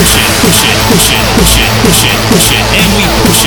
push 0.00 0.16
it, 0.16 0.32
push 0.40 0.64
it, 0.64 0.76
push 0.88 1.12
it, 1.12 1.20
push 1.36 1.60
it, 1.60 1.68
push 1.84 2.04
it, 2.08 2.16
push 2.32 2.50
it, 2.56 2.64
and 2.80 2.88
we 2.96 3.04
push 3.20 3.39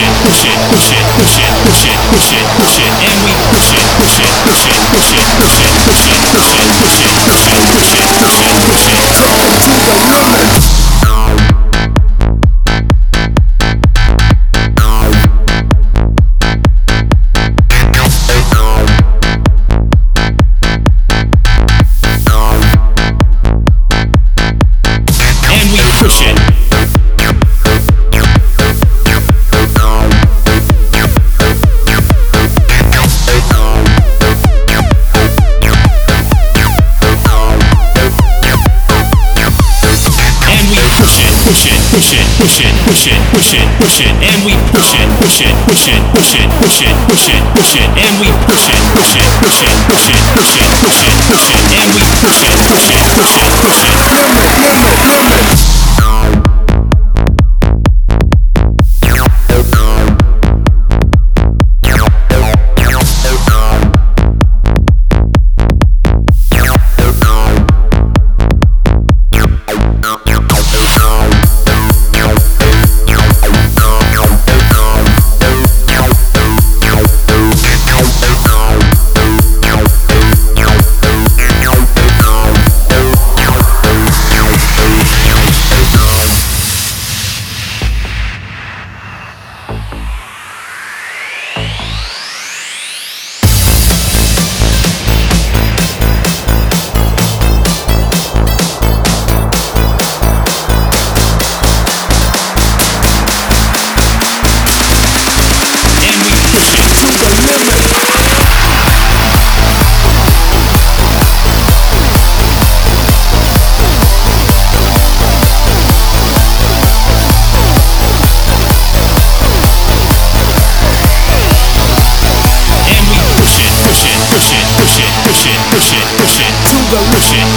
push 41.93 42.17
it, 42.17 42.25
push 42.41 42.59
it, 42.65 42.73
push 42.89 43.05
it, 43.05 43.19
push 43.29 43.53
it, 43.53 43.67
push 43.77 44.01
it, 44.01 44.09
and 44.25 44.41
we 44.41 44.53
push 44.73 44.97
it, 44.97 45.05
push 45.21 45.45
it, 45.45 45.53
push 45.69 45.85
it, 45.93 46.01
push 46.09 46.33
it, 46.33 46.49
push 46.57 46.81
it, 46.81 46.95
push 47.05 47.29
it, 47.29 47.41
push 47.53 47.75
it, 47.77 47.89
and 48.01 48.13
we 48.17 48.27
push 48.49 48.65
it, 48.73 48.81
push 48.97 49.13
it, 49.13 49.29
push 49.37 49.61
it, 49.61 49.77
push 49.85 50.09
it, 50.09 50.17
push 50.33 50.57
it, 50.57 50.73
push 50.81 51.01
it, 51.05 51.13
push 51.29 51.49
it, 51.53 51.61
and 51.77 51.89
we 51.93 52.01
push 52.17 52.41
it, 52.41 52.55
push 52.65 52.89
it, 52.89 53.03
push 53.13 53.37
it, 53.37 53.51
push 53.61 53.81
it. 53.85 54.62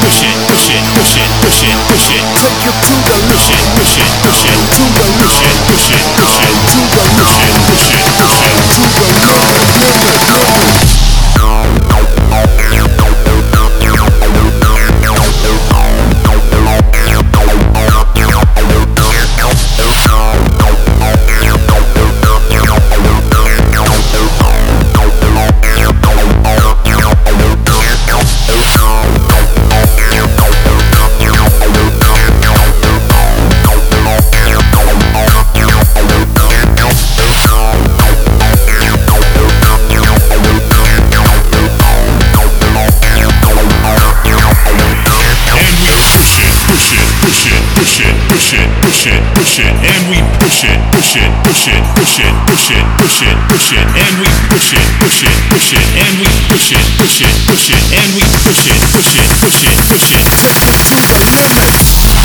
Push 0.01 0.23
it, 0.23 0.37
push 0.49 0.69
it, 0.71 0.83
push 0.95 1.17
it, 1.17 1.31
push 1.41 1.63
it, 1.65 1.77
push 1.89 2.09
it, 2.11 2.25
Take 2.37 2.65
it 2.69 2.77
to 2.87 2.95
the 3.07 3.15
push 3.29 3.49
it, 3.55 3.63
push 3.77 3.97
it, 3.97 4.09
push 4.23 4.45
it, 4.45 4.59
To 4.77 4.83
the 4.97 5.05
push 5.21 5.41
it, 5.43 5.55
push 5.69 5.89
it, 5.95 6.05
push 6.17 6.37
it, 6.45 6.53
To 6.71 6.79
the 6.93 7.03
push 7.17 7.39
it, 7.41 7.55
push 7.67 7.89
it, 7.95 8.05
push 8.21 8.41
it. 8.45 8.55
To 8.77 8.83
the 8.97 9.16
push 48.47 48.63
it, 48.63 48.71
push 48.81 49.07
it, 49.11 49.35
push 49.35 49.59
it, 49.59 49.67
and 49.67 50.07
we 50.07 50.23
push 50.39 50.63
it, 50.63 50.79
push 50.95 51.17
it, 51.19 51.27
push 51.43 51.67
it, 51.67 51.83
push 51.99 52.21
it, 52.23 52.31
push 52.47 52.71
it, 52.71 52.87
push 52.95 53.23
it, 53.27 53.35
push 53.51 53.73
it, 53.75 53.83
and 53.83 54.15
we 54.23 54.29
push 54.47 54.71
it, 54.71 54.87
push 55.03 55.23
it, 55.27 55.35
push 55.51 55.73
it, 55.75 55.83
and 55.99 56.15
we 56.23 56.31
push 56.47 56.71
it, 56.71 56.87
push 56.95 57.27
it, 57.27 57.35
push 57.43 57.71
it, 57.75 57.83
and 57.91 58.15
we 58.15 58.23
push 58.47 58.71
it, 58.71 58.79
push 58.95 59.19
it, 59.19 59.27
push 59.43 59.67
it, 59.67 59.75
push 59.91 60.13
it. 62.13 62.16